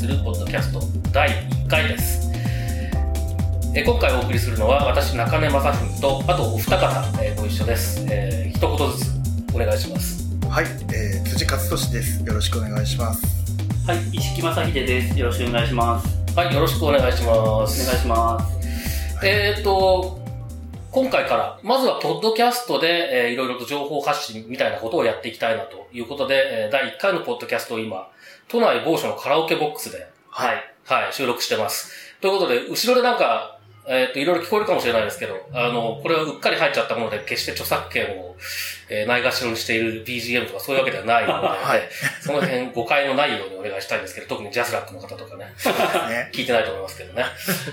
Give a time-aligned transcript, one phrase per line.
[0.00, 0.80] するポッドキャスト
[1.12, 2.30] 第1回です。
[3.74, 8.06] え今回お送りするのは私、中根正文と、あとお二方、えーご一緒です。
[8.10, 10.24] えー一言ずつお願いします。
[10.48, 13.26] はい、えー、辻勝利ですよろしくお願いします
[13.86, 15.18] はい、石木正秀です。
[15.18, 16.08] よろしくお願いします。
[16.34, 18.00] はい、よろしくお願いしまお願いす。
[18.00, 18.40] しま
[19.20, 19.26] す。
[19.26, 20.18] えーっと、
[20.92, 28.08] 今回から、まずはポッドキャストで、えーいろいろと情報発信みたいなことをやっていきたいなということで、えー第1回のポッドキャストを今、
[28.50, 30.56] 都内某所のカラオケボックスで、はい。
[30.86, 31.92] はい、収録してます。
[32.20, 38.36] ということで、後ろでなんか、えっ、と、いろいろ聞こえるかもしれないですけど、あの、これはうっかり入っちゃったもので、決して著作権を、
[38.88, 41.88] えーないがしろにしている BGM とかそういうわけではないので、はい
[42.20, 47.22] その辺誤解のないようにお願いしたいんですけど、特にジャスラックの方とかね、ね聞いてないと思いますけどね。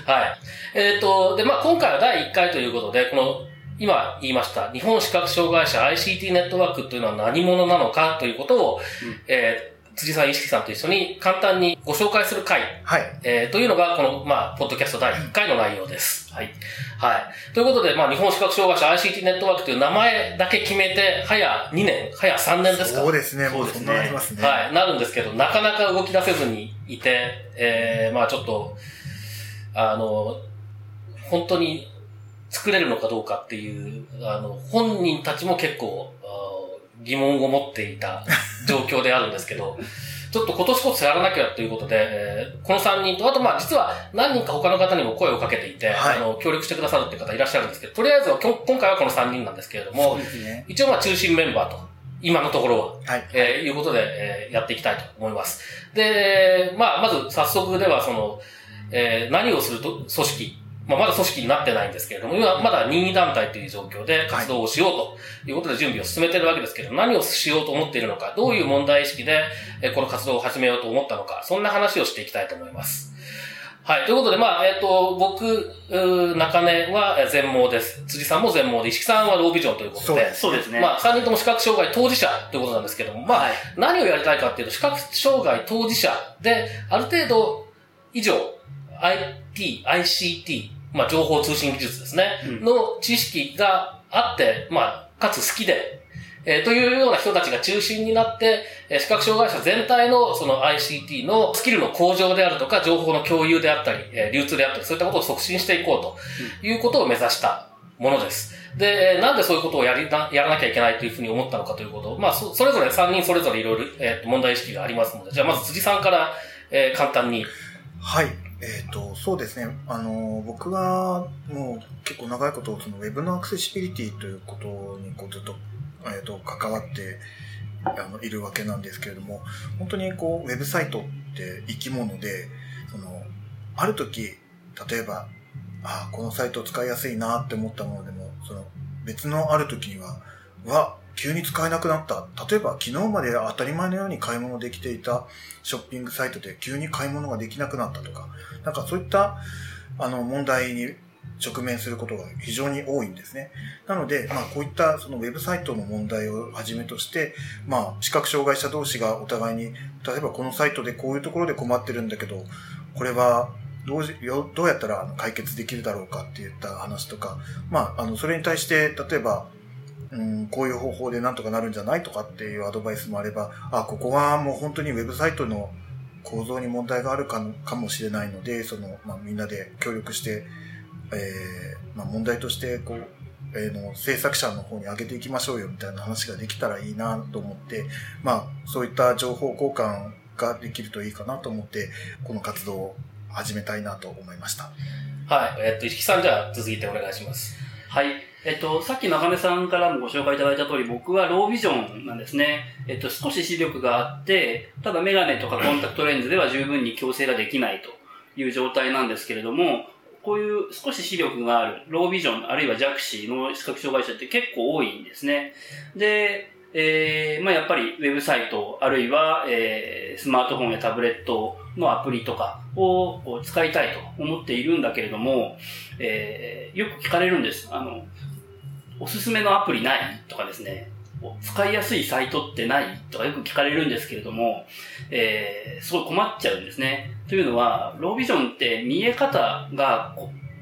[0.06, 0.38] はい。
[0.74, 3.46] えっ、と、で、まあ今回は第1回ということで、この、
[3.80, 13.02] 今言いました、日本視覚障害者 ICT ネットワークというのは何者なのかということを、うんえー辻さん、石木さんと一緒に簡単にご紹介する回はい。
[13.24, 16.32] えーというのが、この、まあ、ポッドキャスト第1回の内容です。
[16.32, 16.50] はい。
[16.98, 17.52] はい。
[17.52, 23.00] ということで、まあ、日本視覚障害者 ICT ネットワークという名前だけ決めて、早2年、早3年ですか。
[23.00, 23.48] そうですね。
[23.48, 24.46] もうそうでなありますね。
[24.46, 28.78] はい、なるんですけど、なかなか動き出せずにいて、えー、まあちょっと、
[29.74, 30.36] あの、
[31.28, 31.90] 本当に
[32.50, 36.14] 作れるのかどうかっていう、あの、本人たちも結構、
[37.02, 38.24] 疑問を持っていた
[38.66, 39.78] 状況であるんですけど、
[40.30, 46.16] ちょっと今年こそやらなきゃということで、えーこの3人と、あとまあ実は何人か他の方にも声をかけていて、はい。
[46.18, 50.64] あの、協力してくださるっていう方いらっしゃるんですけど、とりあえずは今回はこの3人なんですけれども、ね。
[50.68, 51.80] 一応まあ中心メンバーと、
[52.20, 53.24] 今のところは、はい。
[53.32, 55.62] えーいうことで、えーやっていきたいと思います。
[55.94, 58.38] で、まあ、まず早速では、その、
[58.90, 60.57] えー何をすると組織、
[60.88, 64.90] まあ、まだ組織になってないんですけれども、今まだ任意団体という状況で活動をしよう
[65.46, 69.42] ということで準備を進めているわけですけれども、何をしようと思っているのか、どういう問題意識で、
[69.82, 73.12] えーこの活動を始めようと思ったのか、そんな話をしていきたいと思います。
[73.82, 74.06] はい。
[74.06, 75.74] ということで、まあ、えっ、と、僕、
[76.36, 78.02] 中根はえー全盲です。
[78.06, 80.80] 辻さんも全盲で、石木さんはロービジョンということで、そうですそうですね。
[80.80, 87.66] まあ、3人とも視覚障害当事者ということなんですけども、まあ、はい何をやりたいかっていうと、視覚障害当事者で、ある程度
[88.12, 88.34] 以上、
[89.00, 95.98] IT、ICT、まあ、情報通信技術ですね、うんの知識があって、まあ、かつ好きで、
[96.44, 106.16] えーというような人たちが中心になって、えー視覚障害者全体のその ICT のスキルの向上であるとか、情報の共有であったり、えー流通であったり、そういったことを促進していこ
[106.60, 107.68] うということを目指した
[107.98, 108.54] ものです。
[108.78, 116.32] で、えーなんでそういうことをやりな、やらなきゃいけないというふうに思ったのかということを、まあ、そそれぞれ3人それぞれいろいろ、えーと問題意識がありますので、じゃあまず辻さんから、
[116.70, 117.44] えー簡単に。
[118.00, 118.26] はい。
[118.60, 119.76] えっ、と、そうですね。
[119.86, 125.54] あの、僕がもう結構長いこと、そのウェブのアクセシビリティということにこうずっと、
[126.06, 127.18] えっ、と、関わって、
[127.84, 129.42] あの、いるわけなんですけれども、
[129.78, 131.02] 本当にこう、ウェブサイトっ
[131.36, 132.48] て生き物で、
[132.90, 133.22] その、
[133.76, 134.36] ある時、
[134.88, 135.28] 例えば、
[135.84, 138.66] あこのサイト使いやすいなって思ったものでも、その、
[139.04, 140.20] 別のある時には、
[140.66, 142.28] わ、急に使えなくなった。
[142.48, 145.26] 例えば、昨日まで当たり前のように買い物できていた
[145.64, 148.28] ショッピングサイトで急に買い物ができなくなったとか、
[148.64, 149.36] なんかそういった
[149.98, 150.94] あの問題に
[151.44, 153.50] 直面することが非常に多いんですね。
[153.88, 157.34] なので、まあこういったそのウェブサイトの問題をはじめとして、
[157.66, 159.64] まあ視覚障害者同士がお互いに、
[160.06, 162.44] 例えばこのサイトでこういうところで困ってるんだけど、
[162.94, 163.50] これは
[163.88, 164.04] どう
[164.54, 167.38] どうやったら解決できるだろうかっていった話とか、
[167.70, 169.48] まああのそれに対して、例えば、
[170.10, 175.70] うん、こういう方法でなんとかなるんじゃないとかっていうアドバイスもあれば、あ、ここはもう本当にウェブサイトの
[176.22, 180.44] 構造に問題があるかかもしれないので、その、まあ、みんなで協力して、
[181.12, 183.06] えーまあ、問題として、こう、
[183.54, 187.86] えーの制作者の方に上げていきましょうよみたいな話ができたらいいなと思って、
[188.22, 191.90] まあ、そういった情報交換ができるといいかなと思って、
[192.24, 192.96] この活動を
[193.30, 194.70] 始めたいなと思いました。
[195.26, 195.60] はい。
[195.60, 197.56] えっ、と、石木さんじゃあ続いてお願いします。
[197.88, 198.27] はい。
[198.44, 202.64] えっと、さっき中根さんからもご紹介いただいた通り、僕はロービジョンなんですね。
[202.86, 207.90] えっと、少し視力があって、ただメガネとかコンタクトレンズでは十分に矯正ができないと
[208.40, 209.86] いう状態なんですけれども、
[210.22, 215.52] こういう少し視力がある、ロービジョン、あるいは弱視の視覚障害者って結構多いんですね。
[215.96, 225.56] で、えー、まあやっぱりウェブサイト、あるいは、えー、スマートフォンやタブレットのアプリとかを使いたいと思っているんだけれども、
[225.98, 227.68] えー、よく聞かれるんです。
[227.70, 228.04] あの、
[229.00, 230.90] おすすめのアプリないとかですね、
[231.40, 234.66] 使いやすいサイトってないとかよく聞かれるんですけれども、
[235.10, 237.12] えー、すごい困っちゃうんですね。
[237.28, 240.14] というのは、ロービジョンって見え方が、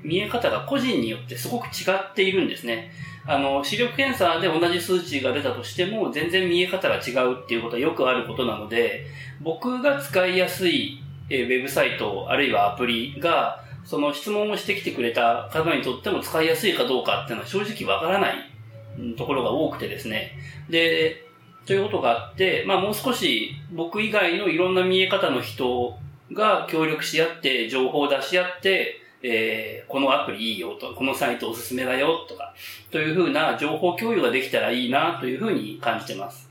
[0.02, 2.92] 見え方が個人によってすごく違っているんですね。
[3.26, 9.06] あの、視力検査で同じ数値が出たとしても、全然見え方が違うっていうことはよくあることなので、
[9.40, 20.32] 僕が使いやすいえウェブサイト、あるいはアプリが、その質問をしてきてくれた方にとっても使いやすいかどうかっていうのは正直わからないところが多くてですね。
[20.68, 21.24] で、
[21.66, 25.96] ということがあって、まあもう少し僕以外のいろんな見え方の人
[26.32, 32.54] が協力し合って、情報を出し合って、えー、このアプリいいよと、このサイトおすすめだよとか、
[32.90, 36.48] というふうな情報共有ができたらいいなというふうに感じてます。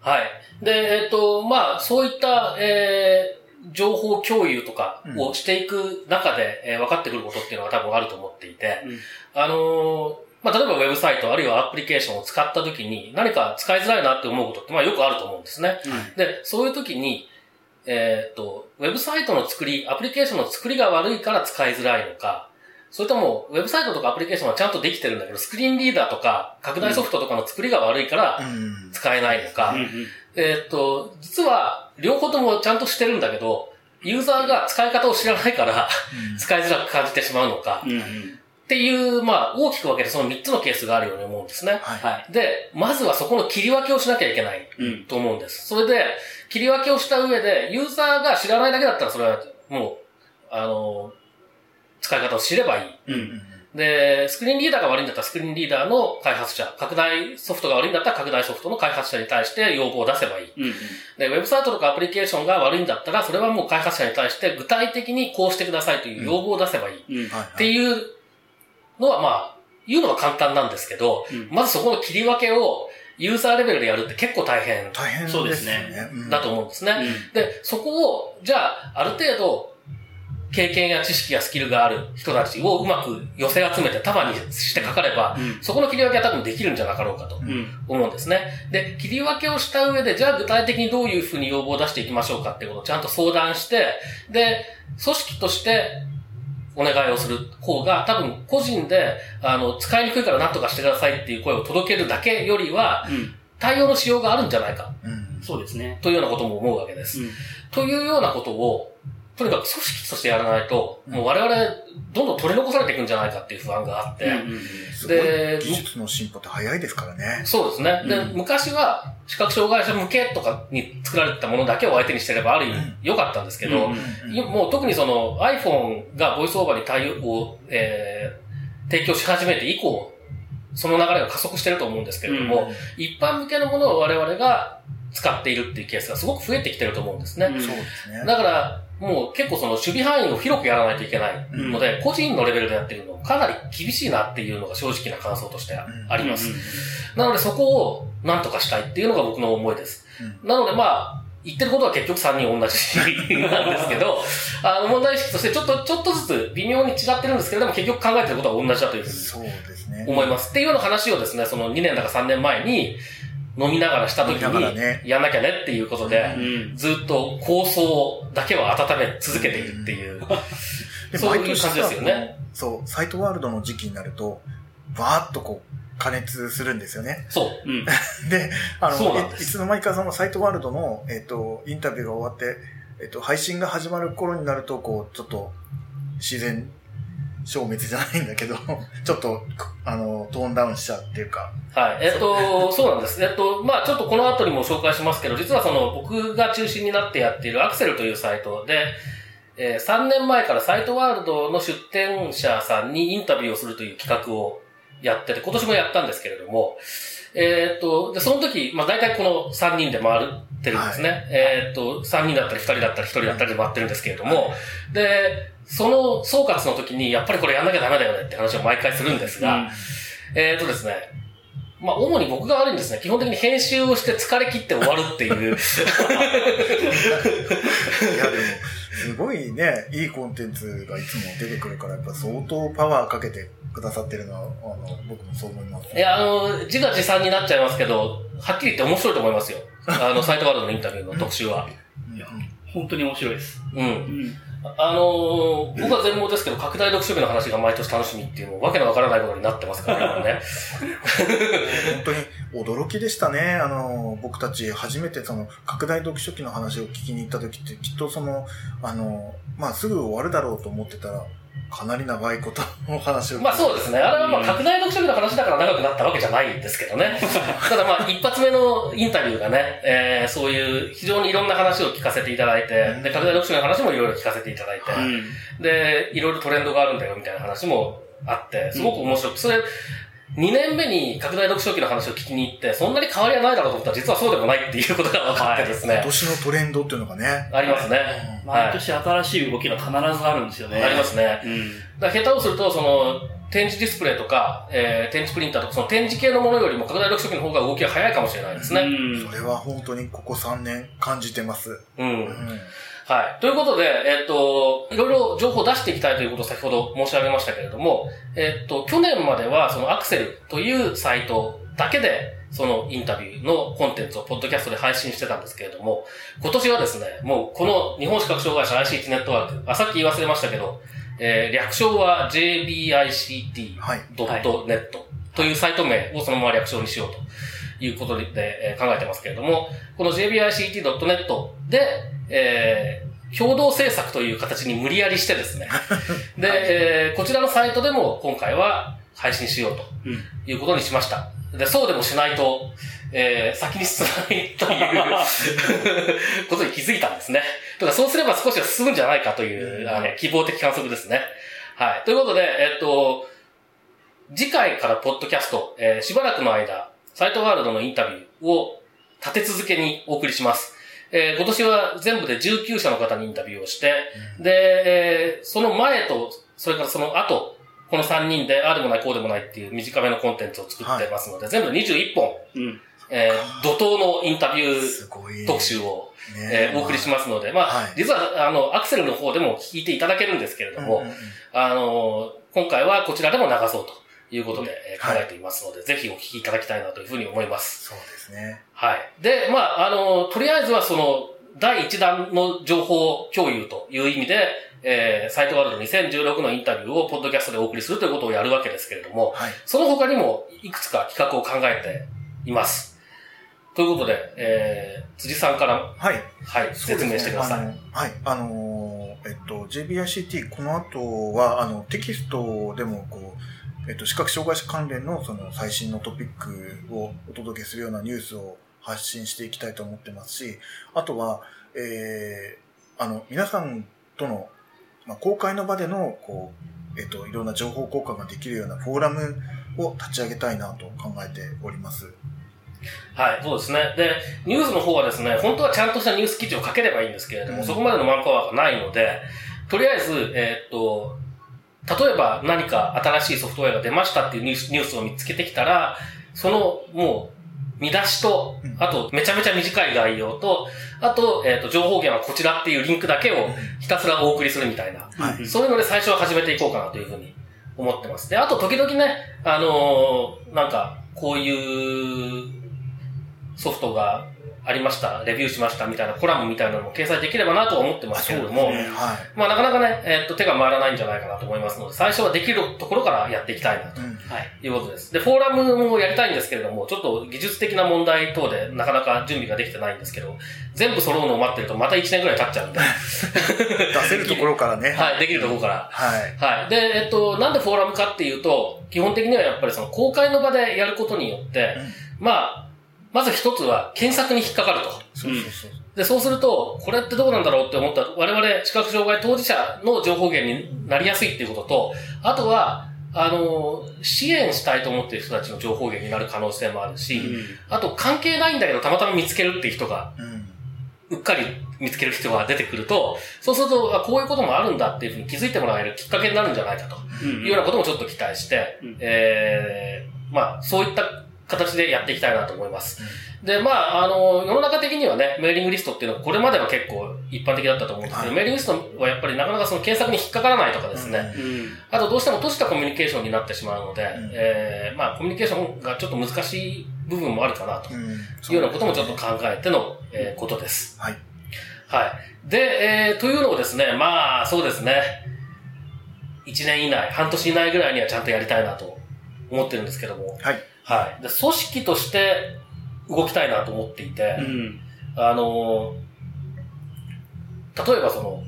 [0.00, 0.64] はい。
[0.64, 8.98] で、えっ、と、まあ、そういった、えー、情報共有とかをしていく中で、うん、えー、分かってくることっていうのは多分あると思っていて、うん、
[9.34, 15.80] あのー、まあ、例えばウェブサイトあるいはアプリケーションを使った時に何か使いづらいなって思うことってまあよくあると思うんですね。
[15.84, 17.28] うん、で、そういう時に、
[17.90, 22.50] えっ、と、ウェブサイトの作り、アプリケーションの作りが悪いから使いづらいのか、
[22.90, 28.40] それとも、ウェブサイトとかアプリケーションはちゃんとできてるんだけど、スクリーンリーダーとか、拡大ソフトとかの作りが悪いから
[28.92, 29.74] 使えないのか、
[30.36, 35.88] えっと、実は、両方ともちゃんとしてるんだけど、ユーザーが使い方を知らないから
[36.38, 41.80] 使いづらく感じてしまうのか、っていう、まあ、大きく分けてその3つのケースがあるように思うんですね。
[41.82, 42.32] はい。
[42.32, 44.68] で、まずはそこの切り分けをしなきゃいけない
[45.08, 45.66] と思うんです。
[45.66, 46.04] それで、
[46.48, 49.96] 切り分けをした上で、ユーザーが知らないだけだったらそれはもう、
[50.50, 51.12] あの、
[52.00, 53.12] 使い方を知ればいい。
[53.12, 53.42] うん、
[53.74, 60.52] で、スクリーンリーダーが悪いんだったらスクリーンリーダーの開発者、拡大ソフトが悪いんだったら拡大ソフトの開発者に対して要望を出せばいい。
[60.56, 60.72] うん、
[61.18, 67.26] で、ウェブサイトとかアプリケーションが悪いんだったら、それはもう開発者に対して具体的にこうしてくださいという要望を出せばいい。
[67.26, 68.06] っていう
[68.98, 69.56] のは、まあ、
[69.86, 72.87] 言うのは簡単なんですけど、まずそこの切り分けを
[73.18, 74.90] ユーザーレベルでやるって結構大変。
[74.92, 75.88] 大変そうですね。
[76.30, 76.94] だと思うんですね。
[77.34, 79.78] で、そこを、じゃあ、ある程度、
[80.50, 87.36] 経験や知識やスキルがある人たちをうまく寄せ集めて束にしてかかれば、うん、そこの切り分けは多分できるんじゃなかろうかと
[87.86, 88.40] 思うんですね。
[88.70, 93.88] で、切り分けをした上で、じゃあ具体的にどういうふうに要望を出していきましょうかってことをちゃんと相談して、
[94.30, 94.64] で、
[95.02, 95.90] 組織として
[96.78, 103.04] お願いをする方が、多分個人で、あの、使いにくいから何とかしてくださいっていう声を届けるだけよりは、
[103.58, 104.94] 対応のしようがあるんじゃないか。
[105.02, 105.98] うん、そうですね。
[106.00, 107.20] というようなことも思うわけです。
[107.20, 107.30] うん、
[107.72, 108.96] というようなことを、
[109.38, 111.54] とにかく組織としてやらないと、もう我々、
[112.12, 114.24] どんどん取り残されていくんじゃないかっていう不安があって、
[115.06, 117.42] で、技術の進歩って早いですからね。
[117.44, 118.02] そうですね。
[118.08, 123.88] で、昔は、視覚障害者向けとかに作られたものだけを相手にしてればある意味良かったんですけど、
[124.50, 130.12] もう特にその iPhone がボイスオーバーに対応、えー、提供し始めて以降、
[130.74, 134.80] その流れが加速してると思うんですけれども、一般向けのものを我々が
[135.12, 137.46] 使っているっていうケースがすごく増えてきてると思うんですね。
[137.48, 138.24] そうですね。
[138.26, 146.52] だから、もう結構その守備範囲を広くやらないといけないので、うん、個人のレベルでやってるのかなり厳しいなっていうのが正直な感想としてあります。
[147.16, 150.06] なのでそこを何とかしたいっていうのが僕の思いです。
[150.42, 154.18] なのでまあ、言ってることは結局3人同じなんですけど、
[154.62, 160.50] あの問題意識としてちょっと、ちょっとずつ微妙に違ってるんですけれども、結局考えてることは同じだというふうに思います。
[160.50, 162.96] っていうような話をですね、その2年だか3年前に、
[163.58, 166.36] 飲みながらした時に、やんなきゃねっていうことで、
[166.76, 170.22] ずっと構想だけは温め続けているっていう、
[171.18, 172.38] そういう感じですよね。
[172.54, 174.40] そう、サイトワールドの時期になると、
[174.96, 177.26] バーっとこう、加熱するんですよね。
[177.28, 177.68] そう。
[177.68, 177.84] うん、
[178.30, 178.50] で、
[178.80, 182.56] あのい、いつの間にかそのサイトワールドの、えっ、ー、と、インタビューが終わって、
[183.00, 185.52] えっ、ー、と、配信が始まる頃になると、こう、ちょっと、
[186.18, 186.70] 自然
[187.48, 188.54] 消滅じゃないんだけど、
[189.02, 189.42] ちょっと、
[189.82, 191.50] あの、トーンダウンしちゃうっていうか。
[191.74, 191.98] はい。
[192.02, 193.24] えっと、そうなんです。
[193.24, 198.84] えっと、まあちょっとこの後にも紹介しますけど、実はその僕が中心になってやっているアクセルというサイトで、
[199.56, 204.60] えー、3年前からサイトワールドの出展者さんにインタビューをするという企画を
[205.02, 206.76] やってて、今年もやったんですけれども、
[207.34, 210.28] えー、っと、で、その時、まあ大体この3人で回っ
[210.62, 211.10] てるんですね。
[211.10, 214.54] はい、えー、っと、3人だったり2人だったり1人だったりで回ってるんですけれども、は
[214.90, 219.68] い、で、その総括の時に、やっぱりこれやんなきゃダメだよねって話を毎回するんですが、うん、
[220.34, 220.94] えっとですね、
[221.80, 222.98] まあ、主に僕が悪いんですね。
[223.00, 225.34] 基本的に編集をして疲れ切って終わるっていう。
[225.38, 225.56] いや、
[228.30, 228.42] でも、
[228.90, 235.96] すごいね、いいコンテンツがいつも出てくるから、やっぱ相当パワーかけてくださってるのは、あの、僕もそう思います。
[235.96, 239.58] いや、あの、自画自賛になっちゃいますけど、はっきり言って面白いと思いますよ。
[239.86, 241.66] あの、サイトワールドのインタビューの特集は。
[241.66, 241.78] うん
[242.72, 243.62] 本当に面白いです。
[243.74, 243.86] うん。
[243.86, 244.34] うん。
[244.76, 250.40] あのー僕は全盲ですけど、拡大読書日の話が毎年楽しみっていうのも、わけのわからないことになってますからね、今ね。
[252.04, 252.14] 本
[252.52, 253.40] 当に驚きでしたね。
[253.54, 258.46] あの、僕たち初めてその拡大読書機の話を聞きに行った時ってきっとその、
[258.82, 261.24] あの、まあすぐ終わるだろうと思ってたら、
[261.70, 263.40] かなり長いことの話を。
[263.40, 263.98] まあそうですね。
[263.98, 267.18] あれはまあうん拡大読書日の話だから長くなったわけじゃないんですけどね。
[267.68, 275.62] ただまあ一発目のインタビューがね、えーそういう非常にいろんな話を聞かせていただいて、で、拡大読書日の話もいろいろ聞かせていただいて、うん。
[275.62, 279.58] で、いろいろトレンドがあるんだよみたいな話もあって、すごく面白く、それ、
[280.36, 286.04] 2年目に拡大読書機の話を聞きに行って、そんなに変わりはないだろうと思ったら、実はそうでもないっていうことが分かってですね今。
[286.04, 287.50] 年のトレンドっていうのがね。
[287.52, 287.98] ありますね。
[288.44, 290.82] 毎年新しい動きが必ずあるんですよね。
[290.82, 291.40] ありますね。
[291.44, 291.70] うん。
[291.98, 293.20] だから下手をすると、その、
[293.50, 298.82] 展示ディスプレイとか、えー展示プリンターとか、その展示系のものよりも拡大読書機の方が動きが早いかもしれないですね。
[298.82, 301.80] うんそれは本当にここ3年感じてます。
[301.96, 302.08] うん。
[302.08, 302.60] うん
[303.08, 303.40] はい。
[303.40, 316.04] ということで、えっ、と、いろいろ情報を出していきたいということを先ほど申し上げましたけれども、えっ、と、去年まではそのアクセルというサイトだけで、そのインタビューのコンテンツをポッドキャストで配信してたんですけれども、
[316.42, 320.82] 今年はですね、もうこの日本視覚障害者 ICT ネットワーク、あ、さっき言い忘れましたけど、
[321.18, 324.00] えー略称は JBICT はい。
[324.16, 335.68] ドットネットというサイト名をそのまま略称にしようということで、えー考えてますけれども、この jbict.net で、えー共同制作という形に無理やりしてですね。
[336.38, 340.24] で、えーこちらのサイトでも今回は配信しようとうん。
[340.46, 341.28] いうことにしました。
[341.52, 342.70] で、そうでもしないと、
[343.12, 344.76] えー先に進まないとい
[346.46, 347.42] う ことに気づいたんですね。
[347.78, 351.20] だからそうすれば少しは進むんじゃないかという、あの、希望的観測ですね。
[351.76, 352.02] はい。
[352.06, 353.28] ということで、えっと、
[354.34, 358.82] 次回からポッドキャスト、えーしばらくの間、サイトワールドのインタビューを
[359.20, 360.77] 立て続けにお送りします。
[361.10, 363.92] えー今年は全部で19社の方にインタビューをして、
[364.40, 367.56] で、えーその前と、それからその後、
[367.90, 372.80] この3人で、ああでもない、こうでもないっていう短めのコンテンツを作ってますので、全部で21本、うん。
[373.10, 374.78] えー怒涛のインタビュ。
[374.78, 377.92] ー特集を、ねえーお送りしますので、まあ、はい。
[377.96, 381.14] 実は、あの、アクセルの方でも聞いていただけるんですけれども、うんうんうん。
[381.54, 383.92] あの、今回はこちらでも流そうと
[384.30, 387.86] いうことで、え考えていますので、ぜひお聞きいただきたいなというふうに思います。
[387.86, 388.62] そうですね。
[388.72, 389.12] はい。
[389.20, 394.48] で、まあ、あの、とりあえずはその、第1弾の情報共有という意味で、
[394.82, 399.52] えーサイトワールド2016のインタビューをポッドキャストでお送りするということをやるわけですけれども、はい。
[399.66, 402.98] その他にもいくつか企画を考えています。
[403.74, 406.22] ということで、えー、辻さんから、はい。
[406.44, 407.66] はい、説明してください。
[407.66, 408.12] ねはい。
[408.24, 408.88] あのー
[409.26, 413.38] えっと、JBICT、この後は、あの、テキストでも、こう、
[413.88, 420.58] えっと、視覚障害者関連の、その、最新のトピックをお届けするようなニュースを発信していきたいと思ってますし、
[420.94, 421.40] あとは、
[421.74, 423.86] えー、あの、皆さん
[424.18, 424.48] との、
[425.06, 426.52] まあ、公開の場での、こ
[426.96, 429.36] う、えっと、いろんな情報交換ができるようなフォーラム
[429.78, 432.12] を立ち上げたいなと考えております。
[433.14, 433.94] はい、そうですね。
[433.96, 434.10] で、
[434.44, 439.18] ニュースの方はですね、本当はちゃんとしたニュース記事を書ければいいんですけれども、うんそこまでのマンパワーがないので、
[439.70, 441.18] とりあえず、えーっと、
[441.88, 445.96] 例えば何か新しいソフトウェアが出ましたっていうニュースニュースを見つけてきたら、
[446.34, 447.30] そのも
[447.78, 450.66] う見出しとうん、あとめちゃめちゃ短い概要と、
[451.00, 453.34] あと、えーっと、情報源はこちらっていうリンクだけを
[453.78, 455.46] ひたすらお送りするみたいな、はい。
[455.46, 457.32] そういうので最初は始めていこうかなというふうに
[457.76, 458.28] 思ってます。
[458.28, 462.48] で、あと時々ね、あのーなんか、こういう
[463.56, 464.26] ソフトが
[464.68, 468.88] ありました、レビューしましたみたいなコラムみたいなのも掲載できればなとは思ってますけれども、ねはい。
[469.34, 474.66] まあなかなかね、えーっと手が回らないんじゃないかなと思いますので、最初はできるところからやっていきたいなとうんはい。
[474.66, 475.10] いうことです。
[475.10, 480.36] で、フォーラムもやりたいんですけれども、ちょっと技術的な問題等でなかなか準備ができてないんですけど、
[480.74, 482.80] 全部揃うのを待ってるとまた1年くらい経っちゃうんで、
[483.94, 484.90] 出せるところからね。
[484.98, 485.88] はい、できるところから。
[485.90, 486.60] はい。
[486.60, 486.68] はい。
[486.68, 491.76] で、えっと、なんでフォーラムかっていうと、基本的にはやっぱりその公開の場でやることによって、
[492.18, 492.67] まあ、
[493.12, 494.90] まず一つは検索に引っかかると。
[495.14, 495.70] そうそうそう。
[495.96, 507.20] で、そうすると、これってどうなんだろうって思ったら、我々視覚障害当事者の情報源になりやすいっていうことと、あとは、あの、支援したいと思っている人たちの情報源になる可能性もあるし、
[507.68, 510.38] あと関係ないんだけどたまたま見つけるっていう人が、うん。
[511.10, 511.46] うっかり
[511.80, 516.96] 見つける人が出てくると、そうすると、あこういうこともあるんだっていうふうに気づいてもらえるきっかけになるんじゃないかと。
[517.22, 523.02] うんいうようなこともちょっと期待して、うんえー、まあ、そういった形でやっていきたいなと思います。
[523.42, 531.68] で、まあ、あの、世の中的にはね、メーリングリストっていうのはこれまでは結構一般的だったと思うんですけど、はいメーリングリストはやっぱりなかなかその検索に引っかからないとかですね、うん。
[531.90, 538.10] あとどうしても閉じたコミュニケーションになってしまうので、んえーまあコミュニケーションがちょっと難しい部分もあるかなとうん。
[538.10, 538.14] い
[538.50, 541.00] うようなこともちょっと考えての、えーことです。
[541.00, 541.16] はい。
[541.86, 542.48] はい。
[542.50, 545.00] で、えーというのをですね、まあそうですね、
[546.46, 548.98] 1年以内、半年以内ぐらいにはちゃんとやりたいなと
[549.50, 550.58] 思ってるんですけども、はい。
[550.88, 551.22] はい。
[551.22, 552.56] で組織として
[553.08, 554.80] 動きたいなと思っていて、うん。
[555.16, 556.08] あのー
[557.86, 558.42] 例えばその、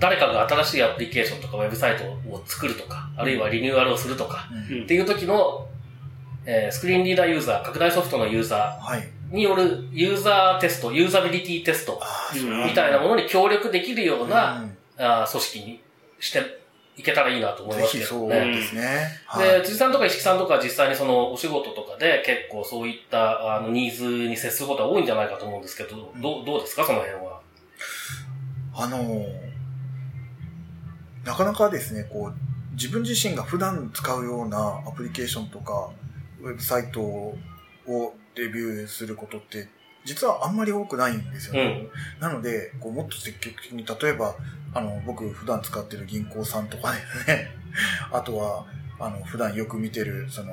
[0.00, 5.68] 誰かが新しいアプリケーションとかウェブサイトを作るとか、あるいはリニューアルをするとか、うんっていう時の、
[6.44, 9.00] えースクリーンリーダーユーザー、拡大ソフトのユーザはい。
[9.30, 12.00] ーによるユーザーテスト、ユーザビリティテスト
[12.66, 15.80] みたいなものに協力できるような、うんあー組織に
[16.20, 16.40] して
[16.96, 18.54] いけたらいいなと思いぜますけひそうどね。
[18.54, 19.08] ですね。
[19.26, 19.60] はい。
[19.60, 27.40] で、辻さんとか石木さんとか実際にそのお仕事とかで結構そういったあのニーズに接することが多いんじゃないかと思うんですけど、どうどうですかその辺は？
[28.74, 29.52] あのー
[31.24, 35.90] なかなかですね、こう、自分自身が普段使うようなアプリケーションとか、
[36.40, 37.38] ウェブサイトを
[38.34, 39.68] レビューすることって、
[40.04, 41.88] 実はあんまり多くないんですよね。
[42.18, 42.20] うん。
[42.20, 44.34] なので、こうもっと積極的に、例えば、
[44.74, 47.50] あの、僕普段使ってる銀行さんとかですね、
[48.10, 48.66] あとは、
[48.98, 50.52] あの、普段よく見てる、その、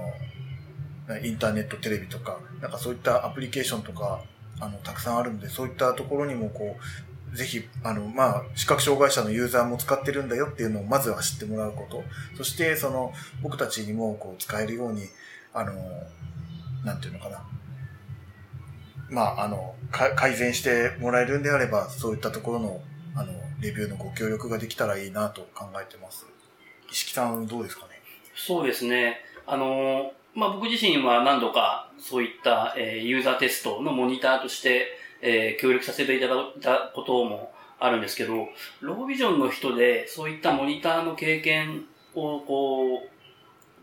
[1.23, 4.21] インターネットテレビとか、なんかそういったアプリケーションとか、
[4.59, 12.03] あの、たくさんあるんで、そういったところにも、こう、ぜひ、あの、まあ、視覚障害者のユーザーも使ってるんだよっていうのをまずは知ってもらうこと。
[12.35, 15.07] そして、その、僕たちにも、こう、使えるように、
[15.53, 15.73] あの、
[16.83, 17.43] なんていうのかな。
[19.09, 22.81] まあ、あの、改善してもらえるんであれば、そういったところの、
[23.15, 26.25] あの、レビューのご協力ができたらいいなと考えてます。
[26.91, 27.89] 石木さん、どうですかね？
[28.35, 29.17] そうですね。
[29.45, 34.87] あの、まあ、僕自身は何度かそういった、えーユーザーテストのモニターとして、
[35.21, 38.49] えー協力させていただいたこともあるんですけど、
[38.81, 41.85] ロービジョンの人でそういったモニターの経験
[42.15, 43.09] を、こう、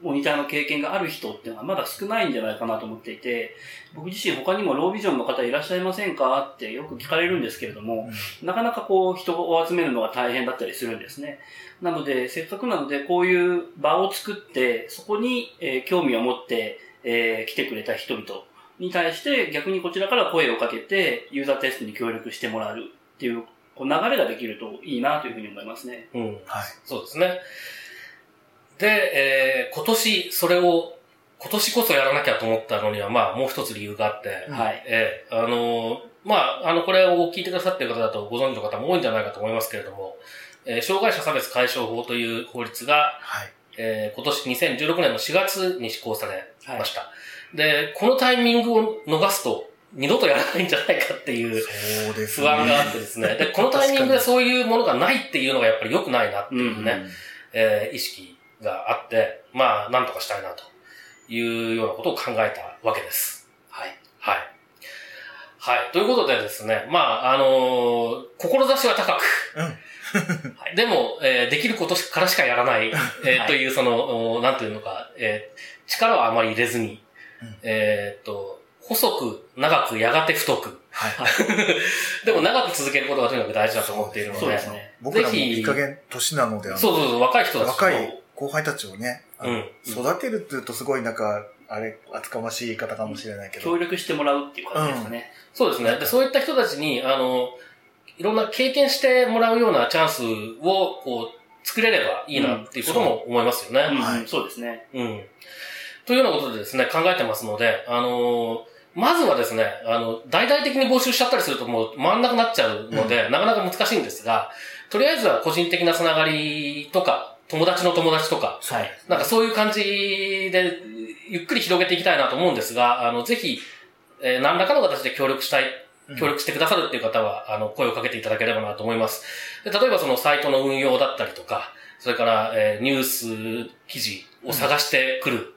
[0.03, 3.57] モニターの経験がある人っていうのはまだ少ないんじゃないかなと思っていて、
[3.95, 8.11] 僕自身他にもロービジョンの方いらっしゃいませんかってよく聞かれるんですけれども、
[8.43, 11.41] なかなかこう人を集めるのが大変だったりするんですね。
[11.81, 18.25] なので、せっかくなので、こういう場を作って、そこに、えー興味を持って、えー来てくれた人々
[18.79, 22.83] に対して、逆にこちらから声をかけて、ユーザーテストに協力してもらうっ
[23.19, 26.09] ていう、こう流れができるといいなというふうに思いますね。
[26.15, 26.27] うん。
[26.47, 26.65] はい。
[26.85, 27.41] そうですね。
[28.79, 30.95] で、えー今年それを、
[31.39, 34.83] 今年こそやらなきゃと思ったのには、まあもう一つ理由があって、うんはい。
[34.87, 40.17] えーあのーまあ、あの、これを聞いてくださっている方だとご存知の方も多いんじゃないかと思いますけれども、
[40.65, 43.53] えー障害者差別解消法という法律が、はい。
[43.79, 47.11] えー今年2016年の4月に施行されました。
[47.55, 51.63] で、このタイミングを逃すと、二度とやらないんじゃないかっていう。
[52.27, 53.37] 不安があってですね。
[53.37, 57.05] で、このタイミングでそういうものがないっていうのがやっぱり良くないなっていうね、
[57.53, 60.65] えー意識があって、まあ、なんとかしたいなと
[61.29, 63.49] いうようなことを考えたわけです。
[63.71, 63.97] はい。
[64.19, 64.37] はい。
[65.59, 65.91] はい。
[65.93, 69.23] ということでですね、まあ、あのー志は高く、
[69.57, 69.79] うん
[70.57, 72.89] はいでも、えーできることからしかやらない、
[73.25, 77.03] えーはいという、その、おなんていうのか、えー力はあまり入れずに、
[77.43, 81.13] うんえーっと、細く、長く、やがて太く、はい。
[82.27, 84.95] でも長く続けることがとにかく大事だと思っているので、そうですね。
[85.01, 93.65] 僕らもぜひいい加減年なので、そうそうそう、若い人たちと若い後輩たちをね、うん育てるって言うとすごいなんか、あれ、厚かましい言い方かもしれないけど。
[93.65, 95.33] 協力してもらうっていう感じですかね。
[95.53, 95.97] そうですね。
[95.99, 97.49] で、そういった人たちに、あの、
[98.19, 100.23] いろんな経験してもらうようなチャンス
[100.63, 103.89] を、こう、作れればいいなっていうことも思いますよね。
[103.91, 104.87] うんはいそうですね。
[104.95, 105.25] うん。
[106.07, 114.51] というようなことでですね、考えてますので、あのまずはですね、あの、大々的に募集しちゃったりするともう回んなくなっちゃうので、なかなか難しいんですが、
[114.89, 118.91] とりあえずは個人的なつながりとか、友達の友達とか、はい。
[119.09, 119.83] なんかそういう感じ
[120.53, 120.81] で、
[121.29, 123.59] ゆっくり広げていきたいなと思うんですが、あの、ぜひ、
[124.23, 125.65] えー何らかの形で協力したい、
[126.19, 129.25] 協力してくださるっていう方は、あの、声をかけていただければなと思います。
[129.65, 135.53] で例えばそのサイトの運用だったりとか、それから、えーニュース記事を探してくる、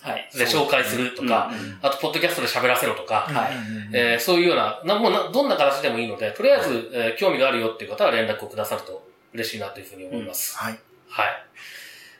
[0.00, 0.28] はい。
[0.36, 3.52] で紹介するとか、うんうんあと、ポッドキャストで喋らせろとか、はい。
[3.92, 10.56] えーそういうような、なもうなどんな形でもいいので、とりあえず、えー興味があるよっていう方は連絡をくださると嬉しいなというふうに思います。
[10.56, 10.78] はい。
[11.08, 11.26] はい。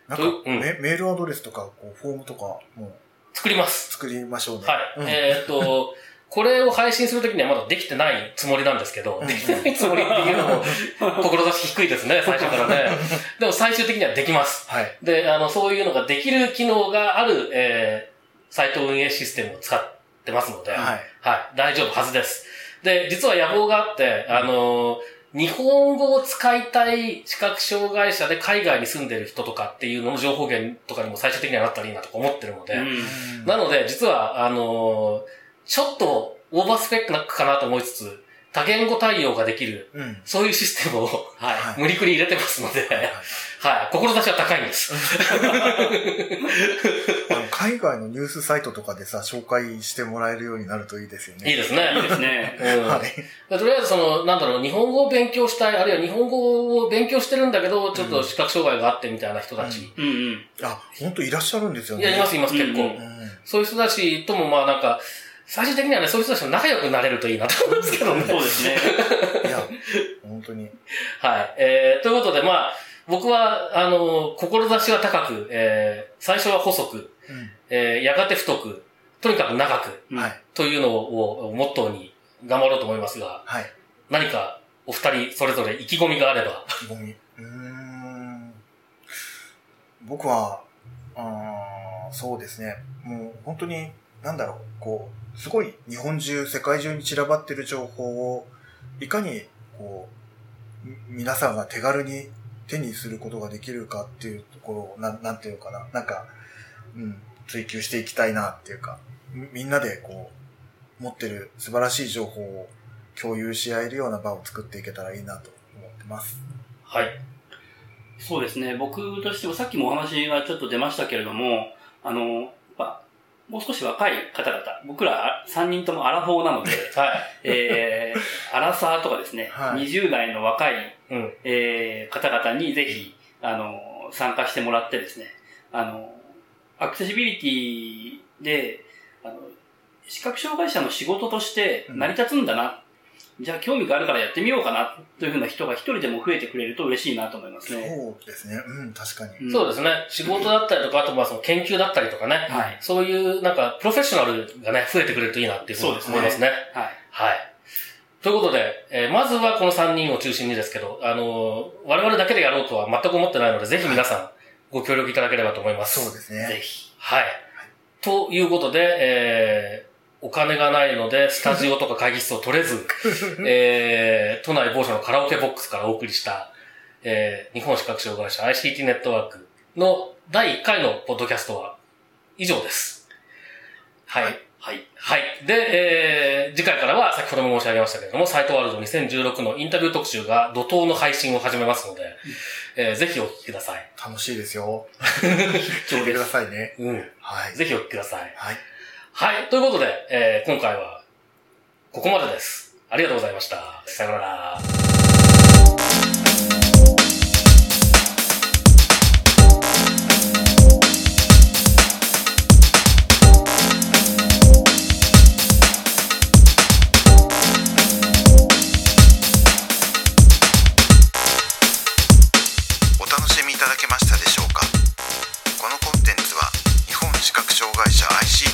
[0.09, 2.96] なんか、とうんメメールアドレスとか、こう、フォームとかも
[3.33, 3.92] 作ります。
[3.92, 4.66] 作りましょうね。
[4.66, 5.01] はい。
[5.01, 5.94] うんえーっと、
[6.29, 10.62] これを配信するときにはまだできてないつもりなんですけど、うんできてないつもりっていうのも、
[11.53, 12.90] 志低いですね、最初からね。
[13.38, 14.68] でも最終的にはできます。
[14.70, 14.96] はい。
[15.03, 19.94] で、あの、そういうのができる機能がある、えー、サイト運営システムを使っ
[20.25, 20.81] てますので、はい。
[21.20, 22.46] はい、大丈夫はずです。
[22.83, 40.16] で、実は野望があって、あのー日本語を使いたい視覚障害者で海外に住んでる人とかっていうのの情報源とかにも最終的にはなったらいいなとか思ってるので、うんなので、実は、あのーちょっとオーバースペックなかなと思いつつ、多言語対応ができる、うん。
[40.25, 41.55] そういうシステムを、はい。
[41.55, 43.12] は い無理くり入れてますので、はいはい、
[43.62, 44.92] 志は高いんです。
[47.53, 51.48] 海外のニュースサイトとかでさ、紹介してもらえるようになるといいですよね。
[51.48, 51.92] いいですね。
[51.94, 52.59] いいですね。
[52.61, 53.03] うんはい。
[53.03, 59.92] でとりあえずその、なんだろう、日本語を勉強したい、あるいは日本語を勉強してるんだけど、ちょっと視覚障害があってみたいな人たち。
[59.96, 60.46] うんうん。
[60.64, 62.09] あ、本当いらっしゃるんですよね。
[62.09, 62.81] いや、いますいます、結構。
[62.81, 63.31] うんうん。
[63.44, 65.01] そういう人たちとも、まあなんか、
[65.46, 68.25] 最終的にはね、そういう人たちと仲良くなれるといいなと思うんですけどね。
[68.27, 68.77] そうですね。
[69.44, 69.62] いや、
[70.27, 70.68] 本当に。
[71.20, 71.55] はい。
[71.59, 72.72] えー、ということで、まあ、
[73.09, 77.11] 僕は、あの、志は高く、えー、最初は細く、う
[77.71, 78.85] えー、やがて太く、
[79.21, 80.19] とにかく長く、ん。
[80.19, 80.43] はい。
[80.55, 82.15] というのをモットーに
[82.47, 83.65] 頑張ろうと思いますが、はい。
[84.11, 86.65] 何かお二人それぞれ意気込みがあれば。
[86.88, 87.15] ゴミ。
[87.38, 88.53] うーん。
[90.03, 90.61] 僕は、
[91.15, 92.77] あーそうですね。
[93.05, 93.91] もう本当に、
[94.23, 98.47] なんだろう、こう、すごい日本中、世界中に散らばってる情報を、
[99.01, 99.43] いかに、
[99.79, 100.09] こ
[100.85, 102.29] う、み皆さんが手軽に
[102.73, 105.87] 手にすることができるかっていうところを、なん、なんていうかな。
[105.93, 106.27] なんか、
[106.97, 108.99] うん、追求していきたいなっていうか、
[109.53, 110.31] みんなでこ
[110.99, 112.69] う、持ってる素晴らしい情報を
[113.21, 116.39] 共有し合えるような場を作っていけたらいいなと思ってます。
[116.83, 117.09] はい。
[118.19, 118.75] そうですね。
[118.77, 121.67] 僕としてもさっきもお話がちょっと出ましたけれども、
[122.03, 122.55] あの、
[123.53, 127.21] もう少し若い方々、僕ら3人ともアラフォーなので、 はい。
[127.45, 131.35] えー、アラサーとかですね、はい20代の若い、うん。
[131.45, 135.27] えー方々にぜひ、あの、参加してもらってですね、
[135.71, 136.15] あの、
[136.79, 138.83] アクセシビリティで、
[139.23, 139.38] あの、
[140.09, 142.82] 視覚障害者の仕事として成り立つんだな、
[143.40, 147.88] じゃあ興味があるからやってみようかな、というふうな人が一人でも増えてくれると嬉しいなと思いますね。
[147.88, 148.62] そうですね。
[148.66, 149.49] うん、確かに。
[149.49, 149.90] んそうですね。
[150.09, 152.47] 仕事だったりとか、あとまあその研究だったりとかね。
[152.51, 152.77] はい。
[152.81, 156.51] そういうなんかプロフェッショナルがね、増えてくれるといいなっていうふうに思いますね。
[156.75, 156.90] はい。
[157.11, 157.53] はい。
[158.23, 164.31] ということで、えーまずはこの3人を中心にですけど、あのー我々だけでやろうとは全く思ってないので、ぜひ皆さん
[164.71, 166.05] ご協力いただければと思います。
[166.05, 166.47] そうですね。
[166.47, 166.92] ぜひ。
[166.99, 167.25] はい。
[168.01, 169.91] ということで、えー
[170.23, 172.87] お金がないので、スタジオとか会議室を取れず、
[173.47, 176.53] えー都内某所のカラオケボックスからお送りした、
[177.03, 181.77] えー日本視覚障害者 ICT ネットワークの第1回のポッドキャストは
[182.39, 183.09] 以上です。
[184.07, 184.25] はい。
[184.25, 184.87] はいはい。
[184.95, 185.23] はい。
[185.45, 192.03] で、えー次回からは先ほども申し上げましたけれども、サイトワールド2016のインタビュー特集が怒涛の配信を始めますので、
[192.77, 193.91] えーぜひお聞きください。
[193.99, 194.87] 楽しいですよ。
[195.89, 196.25] 聞いてくだ。
[196.25, 196.75] さいね。
[196.79, 197.11] うん。
[197.21, 197.55] はい。
[197.57, 198.33] ぜひお聞きください。
[198.37, 198.57] はい。
[199.14, 199.48] はい。
[199.51, 201.03] ということで、えー今回は、
[201.92, 202.75] ここまでです。
[202.90, 203.83] ありがとうございました。
[203.87, 204.59] さよなら。
[222.98, 224.62] お楽しみいただけましたでしょうか？
[225.61, 226.51] このコンテンツは
[226.88, 228.52] 日本視覚障害者 IC